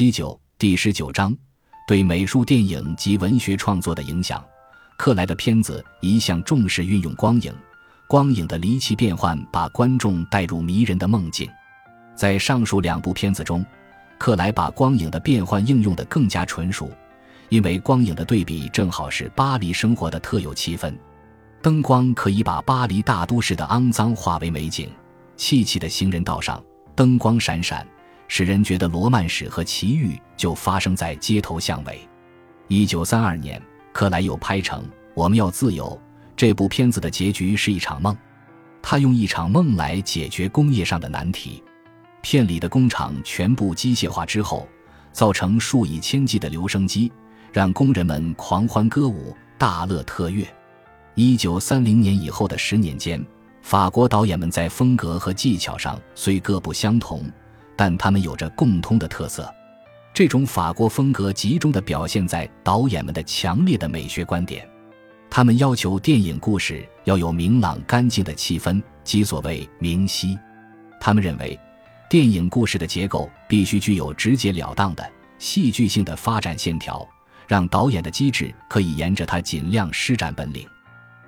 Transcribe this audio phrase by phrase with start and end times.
[0.00, 1.36] 七九第十九章
[1.86, 4.42] 对美术电影及文学创作的影响。
[4.96, 7.52] 克莱的片子一向重视运用光影，
[8.08, 11.46] 光影的离奇变换把观众带入迷人的梦境。
[12.16, 13.62] 在上述两部片子中，
[14.16, 16.90] 克莱把光影的变换应用得更加纯熟，
[17.50, 20.96] 因为光影的对比正好是巴黎生活的特有气氛。
[21.60, 24.88] 灯光可以把巴黎大都市的肮脏化为美景，
[25.36, 26.58] 砌气的行人道上
[26.96, 27.86] 灯光闪闪，
[28.32, 32.00] 使人觉得罗曼史和奇遇就发生在街头巷尾。
[32.68, 33.60] 一九三二年。
[33.92, 34.80] 克莱又拍成
[35.14, 35.84] 《我们要自由》
[36.36, 38.16] 这部片子的结局是一场梦，
[38.80, 41.60] 他用一场梦来解决工业上的难题。
[42.22, 44.68] 片里的工厂全部机械化之后，
[45.10, 47.10] 造成数以千计的留声机，
[47.52, 50.46] 让工人们狂欢歌舞、大乐特乐。
[51.16, 53.20] 一九三零年以后的十年间，
[53.60, 57.28] 法国导演们在风格和技巧上虽各不相同，
[57.80, 59.50] 但他们有着共通的特色。
[60.12, 64.68] 这种法国风格集中地表现在导演们的强烈的美学观点，
[65.30, 70.38] 他们要求电影故事要有明朗干净的气氛，即所谓明晰。
[71.00, 71.58] 他们认为，
[72.10, 77.08] 电影故事的结构必须具有直截了当的戏剧性的发展线条，
[77.48, 80.68] 让导演的机智可以沿着它尽量施展本领。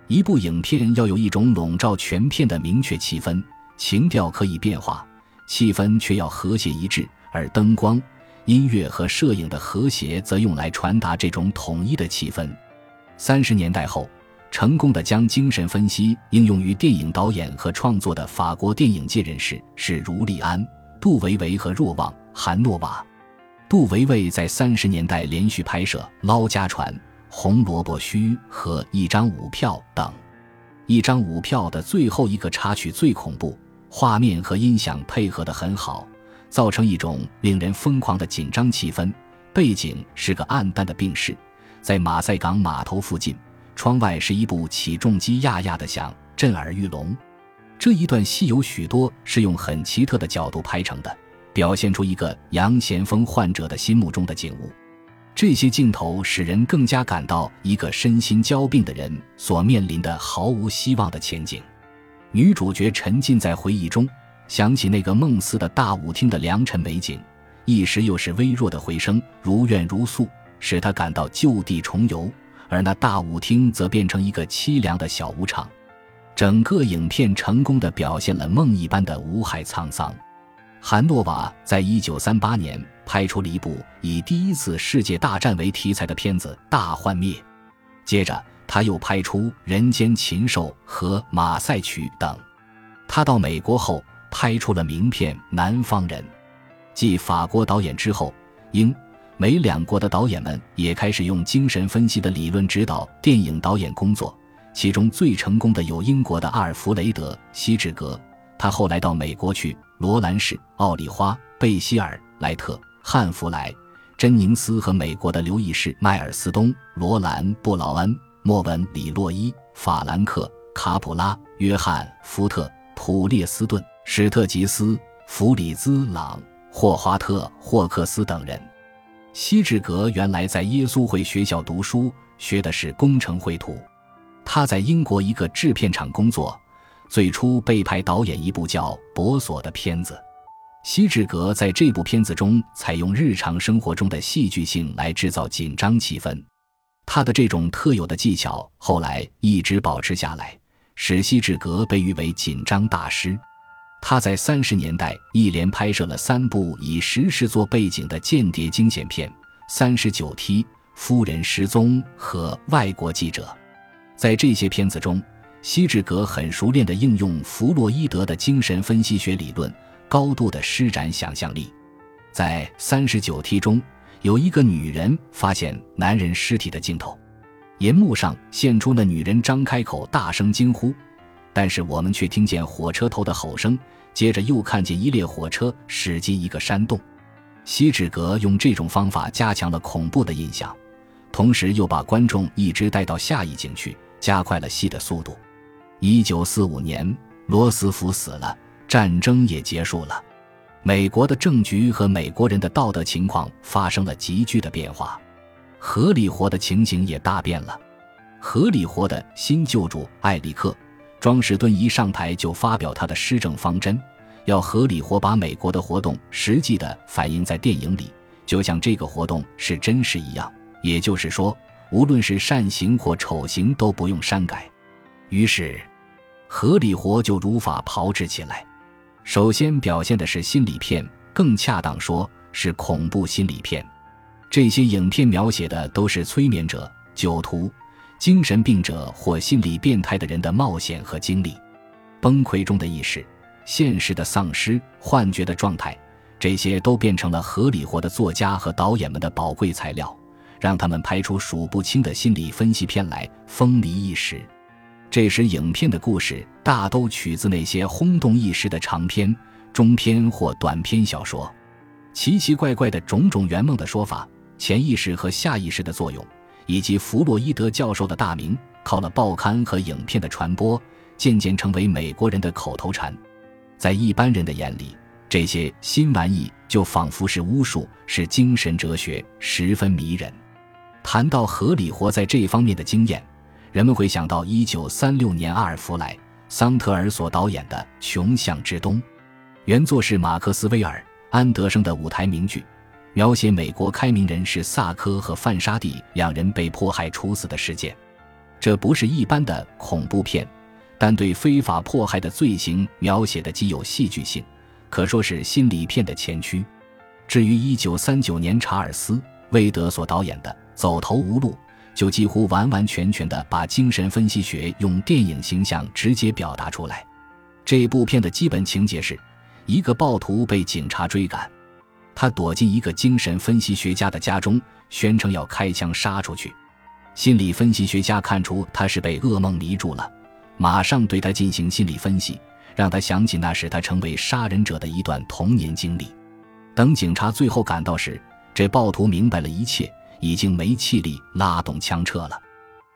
[0.06, 3.42] 一部影片要有一种笼罩全片的明确气氛，
[3.78, 5.06] 情调可以变化，
[5.46, 8.00] 气氛却要和谐一致，而灯光。
[8.44, 12.50] 音乐和摄影的和谐则用来传达这种统一的气氛。
[13.16, 14.10] 三十年代后，
[14.50, 20.66] 成功的将精神分析应用于电影导演和创作的法国电影界人士是儒利安、
[21.00, 23.04] 杜维维和若望·韩诺瓦。
[23.68, 26.92] 杜维维在三十年代连续拍摄《捞家船》
[27.30, 30.06] 《红萝卜须》和《一张五票》等。
[30.86, 33.56] 《一张五票》的最后一个插曲最恐怖，
[33.94, 36.08] 画面和音响配合得很好。
[36.48, 39.10] 造成一种令人疯狂的紧张气氛。
[39.54, 41.36] 背景是个暗淡的病室，
[41.80, 43.34] 在马赛港码头附近。
[43.74, 47.16] 窗外是一部起重机呀呀的响，震耳欲聋。
[47.78, 51.16] 这一段戏有许多是用很奇特的角度拍成的，
[51.54, 54.70] 表现出一个羊痫疯患者的心目中的景物。
[55.34, 61.62] 这些镜头使人更加感到一个身心交病的人所面临的毫无希望的前景。
[62.32, 64.08] 女主角沉浸在回忆中。
[64.48, 67.18] 想起那个梦似的大舞厅的良辰美景，
[67.64, 70.28] 一时又是微弱的回声，如怨如诉，
[70.58, 72.30] 使她感到就地重游。
[72.68, 75.68] 而那大舞厅则变成一个凄凉的小舞场。
[76.34, 80.14] 整个影片成功的表现了梦一般的无害沧桑。
[80.80, 87.34] 韩诺瓦在一九三八年拍出了一部以第一次世界大战为题材的片子《大幻灭》，
[88.04, 88.42] 接着
[88.74, 92.34] 他又拍出《人间禽兽》和《马赛曲》等。
[93.06, 94.02] 他到美国后。
[94.34, 96.22] 拍出了名片《南方人》，
[96.94, 98.32] 继法国导演之后，
[98.70, 98.92] 英、
[99.36, 104.34] 美两国的导演们也开始用精神分析的理论指导电影导演工作。
[104.72, 108.18] 其中最成功的有英国的阿尔弗雷德·希治格，
[108.58, 113.70] 他后来到美国去；罗兰士·奥利花、贝希尔、莱特、汉弗莱、
[114.16, 123.82] 珍宁斯和美国的刘易士·迈尔斯东、罗兰·布劳恩、莫文·里洛伊、法兰克·卡普拉、约翰·福特、普列斯顿。
[124.04, 124.98] 史特吉斯、
[125.28, 126.42] 弗里兹朗、
[126.72, 128.60] 霍华特·霍克斯等人。
[129.32, 133.78] 希治格原来在耶稣会学校读书，学的是工程绘图。
[134.44, 136.58] 他在英国一个制片厂工作，
[137.08, 140.20] 最初被派导演一部叫《博索》的片子。
[140.82, 146.44] 希治格在这部片子中采用日常生活中的戏剧性来制造紧张气氛。
[147.04, 150.56] 他的这种特有的技巧后来一直保持下来，
[150.94, 153.38] 使希治格被誉为紧张大师。
[154.00, 159.28] 他在三十年代一连拍摄了三部以实事做背景的间谍惊险片，
[159.68, 160.62] 《三十九梯》
[160.94, 163.44] 《夫人失踪》和《外国记者》。
[164.16, 165.22] 在这些片子中，
[165.62, 169.72] 希治格很熟练地应用弗洛伊德的精神分析学理论，
[170.08, 171.72] 高度地施展想象力。
[172.32, 173.80] 在《三十九梯》中，
[174.22, 177.18] 有一个女人发现男人尸体的镜头，
[177.78, 180.94] 银幕上现出那女人张开口大声惊呼。
[181.52, 183.76] 但是我们却听见火车头的吼声，
[184.14, 186.98] 接着又看见一列火车驶进一个山洞。
[187.64, 190.74] 希治阁用这种方法加强了恐怖的印象，
[191.32, 195.36] 同时又把观众一直带到下一景去，加快了戏的速度。
[195.98, 197.16] 一九四五年，
[197.48, 198.56] 罗斯福死了，
[198.86, 200.22] 战争也结束了，
[200.84, 205.20] 美国的政局和美国人的道德情况发生了急剧的变化，
[205.78, 207.78] 合理活的情形也大变了。
[208.40, 210.76] 合理活的新救主艾里克。
[211.20, 213.96] 庄士敦一上台就发表他的施政方针，
[214.44, 218.12] 要合理活把美国的活动实际的反映在电影里，
[218.44, 220.52] 就像这个活动是真实一样。
[220.82, 221.56] 也就是说，
[221.92, 224.68] 无论是善行或丑行都不用删改。
[225.28, 225.80] 于是，
[226.48, 228.66] 合理活就如法炮制起来。
[229.24, 233.84] 首先表现的是心理片，更恰当说是恐怖心理片。
[234.50, 237.70] 这些影片描写的都是催眠者、酒徒、
[238.18, 241.56] 精神病者或心理变态的人的冒险和经历，
[242.20, 243.24] 崩溃中的意识、
[243.64, 245.96] 现实的丧失、幻觉的状态，
[246.38, 250.14] 这些都变成了合理活的作家和导演们的宝贵材料。
[250.60, 254.40] 让他们拍出数不清的心理分析片来，风靡一时。
[255.12, 259.36] 这时，影片的故事大都取自那些轰动一时的长篇、
[259.70, 261.54] 中篇或短篇小说。
[262.14, 266.26] 奇奇怪怪的种种圆梦的说法、潜意识和下意识的作用，
[266.64, 270.80] 以及弗洛伊德教授的大名，靠了报刊和影片的传播，
[271.18, 273.14] 渐渐成为美国人的口头禅。
[273.76, 274.96] 在一般人的眼里，
[275.28, 280.32] 这些新玩意就仿佛是巫术，是精神哲学，十分迷人。
[281.02, 283.22] 谈到合理活在这方面的经验，
[283.72, 286.12] 人们会想到1936年阿尔弗莱·
[286.50, 288.96] 桑特尔所导演的《穷巷之东》，
[289.64, 290.98] 原作是马克思·威尔·
[291.30, 292.62] 安德生的舞台名剧，
[293.14, 297.96] 描写美国开明人士萨科和范沙蒂两人被迫害处死的事件。
[298.60, 300.46] 这不是一般的恐怖片，
[300.98, 304.44] 但对非法迫害的罪行描写的极有戏剧性，
[304.90, 306.62] 可说是心理片的前驱。
[307.26, 309.14] 至于1939年查尔斯·
[309.52, 311.56] 威德所导演的，走投无路，
[311.94, 317.04] 就几乎完完全全地把精神分析学用电影形象直接表达出来。
[317.64, 319.18] 这部片的基本情节是：
[319.66, 321.50] 一个暴徒被警察追赶，
[322.14, 326.52] 他躲进一个精神分析学家的家中，宣称要开枪杀出去。
[327.14, 330.10] 心理分析学家看出他是被噩梦迷住了，
[330.56, 332.40] 马上对他进行心理分析，
[332.74, 336.08] 让他想起那时他成为杀人者的一段童年经历。
[336.74, 338.20] 等警察最后赶到时，
[338.54, 339.92] 这暴徒明白了一切。
[340.22, 342.40] 已经没气力拉动枪撤了。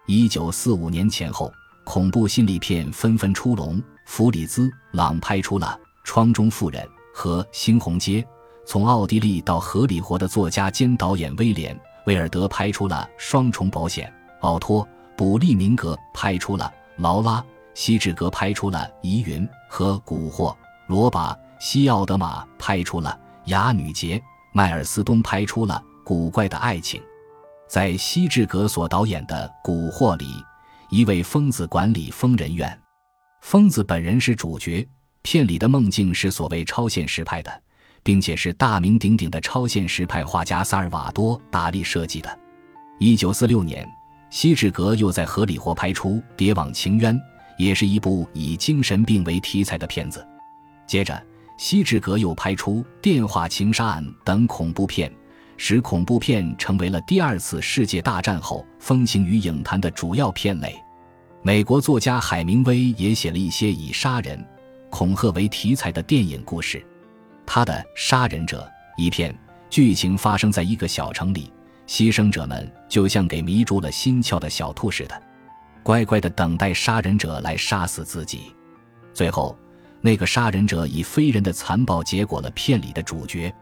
[0.06, 1.52] 一九四五年前后，
[1.84, 3.82] 恐怖心理片纷纷出笼。
[4.06, 6.80] 弗里兹·朗拍出了《窗中妇人》
[7.12, 8.22] 和《猩红街》，
[8.64, 11.74] 从奥地利到荷里活的作家兼导演威廉·
[12.06, 14.08] 威尔德拍出了《双重保险》，
[14.46, 14.84] 奥托·
[15.16, 17.40] 卜利明格拍出了《劳拉·
[17.74, 20.52] 希治格》拍出了《疑云》和《蛊惑》，
[20.86, 23.18] 罗巴·西奥德玛拍出了
[23.50, 24.16] 《哑女节》，
[24.52, 27.00] 迈尔斯东拍出了《古怪的爱情》。
[27.68, 30.26] 在西志格所导演的《蛊惑》里，
[30.88, 32.78] 一位疯子管理疯人院，
[33.42, 34.86] 疯子本人是主角。
[35.22, 37.62] 片里的梦境是所谓超现实派的，
[38.04, 42.38] 并且是大名鼎鼎的超现实派画家萨尔瓦多·达利设计的。
[43.00, 43.84] 一九四六年，
[44.30, 47.12] 西志格又在河里活拍出《别网情冤》，
[47.58, 50.24] 也是一部以精神病为题材的片子。
[50.86, 51.20] 接着，
[51.58, 55.12] 西志格又拍出《电话情杀案》等恐怖片。
[55.56, 60.74] 使恐怖片成为了第二次世界大战后风行于影坛的主要片类。
[61.42, 64.44] 美国作家海明威也写了一些以杀人、
[64.90, 66.84] 恐吓为题材的电影故事。
[67.46, 68.68] 他的《杀人者》
[69.02, 69.36] 一片
[69.70, 71.52] 剧情发生在一个小城里，
[71.86, 75.22] 牺牲者们就像给迷住了心窍的小兔似的，
[75.82, 78.52] 乖乖地等待杀人者来杀死自己。
[79.14, 79.56] 最后，
[80.00, 83.54] 那个杀人者以非人的残暴结果了片里的主角。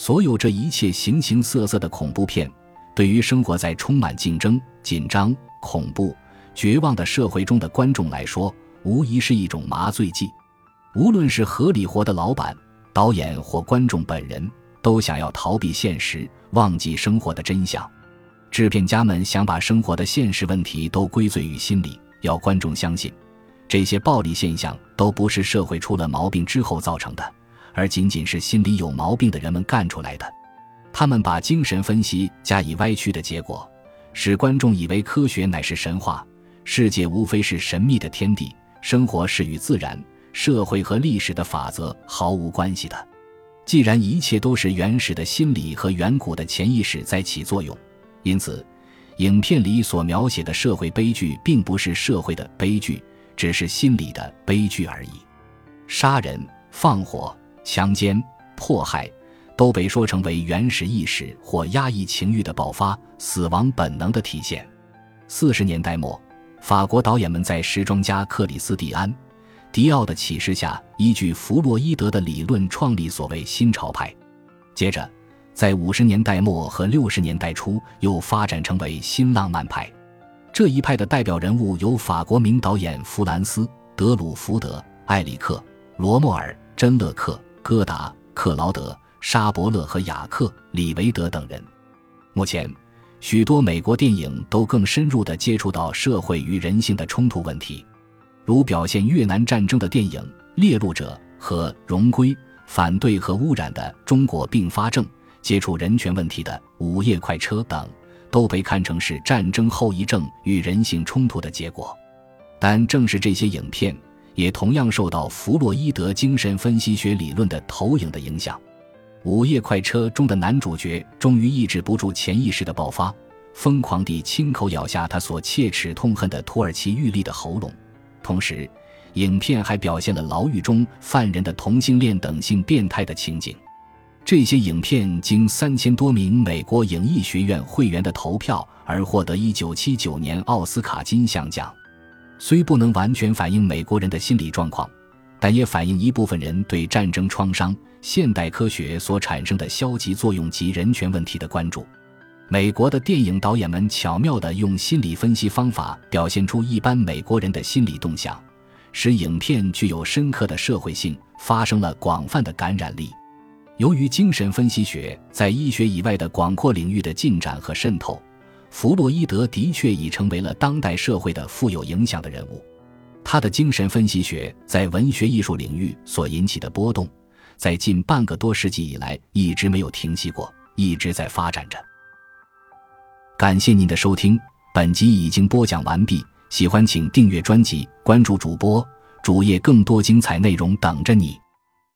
[0.00, 2.48] 所有这一切形形色色的恐怖片，
[2.94, 6.14] 对于生活在充满竞争、紧张、恐怖、
[6.54, 10.30] 绝望的社会中的观众来说，无疑是一种麻醉剂。
[10.94, 12.56] 无论是合理活的老板、
[12.92, 14.48] 导演或观众本人，
[14.82, 17.84] 都想要逃避现实，忘记生活的真相。
[18.52, 23.12] 制片家们想把生活的现实问题都归罪于心理，要观众相信，
[23.66, 27.34] 这些暴力现象都不是社会出了毛病之后造成的。
[27.78, 30.28] 而仅仅是心里有毛病的人们干出来的，
[30.92, 33.70] 他们把精神分析加以歪曲的结果，
[34.12, 36.26] 使观众以为科学乃是神话，
[36.64, 39.96] 世界无非是神秘的天地，生活是与自然、
[40.32, 43.08] 社会和历史的法则毫无关系的。
[43.64, 47.78] 既然一切都是原始的心理和远古的潜意识在起作用，
[48.24, 48.66] 因此，
[49.18, 53.00] 影片里所描写的社会悲剧并不是社会的悲剧，
[53.36, 55.10] 只是心理的悲剧而已。
[55.86, 57.32] 杀人放火。
[57.70, 58.18] 强奸、
[58.56, 59.06] 迫害，
[59.54, 64.66] 都被说成为原始意识或压抑情欲的爆发、死亡本能的体现。
[65.28, 66.18] 四十年代末，
[66.62, 69.12] 法国导演们在时装家克里斯蒂安·
[69.70, 74.10] 迪奥的启示下，依据弗洛伊德的理论创立所谓新潮派。
[74.74, 75.06] 接着，
[75.52, 79.86] 在五十年代末和六十年代初，又发展成为新浪漫派。
[80.54, 83.60] 这一派的代表人物有法国名导演弗兰斯·
[83.94, 85.56] 德鲁福德、埃里克·
[85.98, 87.38] 罗莫尔、珍勒克。
[87.68, 91.62] 戈达、克劳德、沙伯勒和雅克·李维德等人。
[92.32, 92.66] 目前，
[93.20, 97.84] 许多美国电影都更深入地接触到社会与人性的冲突问题，
[98.46, 100.18] 如表现越南战争的电影
[100.54, 102.30] 《猎鹿者》和《荣归》，
[102.64, 105.04] 反对和污染的《中国并发症》，
[105.42, 107.86] 接触人权问题的《午夜快车》等，
[108.30, 111.94] 都被看成是战争后遗症与人性冲突的结果。
[112.58, 113.94] 但正是这些影片，
[114.38, 118.56] 也同样受到弗洛伊德精神分析学理论的投影的影响。
[119.24, 123.12] 《午夜快车》中的男主角终于抑制不住潜意识的爆发，
[123.52, 127.68] 疯狂地亲口咬下他所切齿痛恨的土耳其狱吏的喉咙。
[128.22, 128.70] 同时，
[129.14, 133.56] 影片还表现了牢狱中犯人的同性恋等性变态的情景。
[134.24, 141.74] 这些影片经三千多名美国影艺学院会员的投票而获得1979年奥斯卡金像奖。
[142.38, 144.88] 虽不能完全反映美国人的心理状况。
[145.40, 151.86] 但也反映一部分人对战争创伤、现代科学所产生的消极作用及人权问题的关注。
[152.48, 158.36] 美国的电影导演们巧妙地用心理分析方法表现出一般美国人的心理动向，
[158.90, 163.10] 使影片具有深刻的社会性，发生了广泛的感染力。
[163.76, 168.20] 由于精神分析学在医学以外的广阔领域的进展和渗透，
[168.70, 172.64] 弗洛伊德的确已成为了当代社会的富有影响的人物。
[173.24, 177.08] 他的精神分析学在文学艺术领域所引起的波动，
[177.56, 181.78] 在近半个多世纪以来一直没有停息过，一直在发展着。
[183.36, 184.38] 感谢您的收听，
[184.74, 186.24] 本集已经播讲完毕。
[186.50, 188.86] 喜欢请订阅专辑，关注主播
[189.22, 191.38] 主页，更多精彩内容等着你。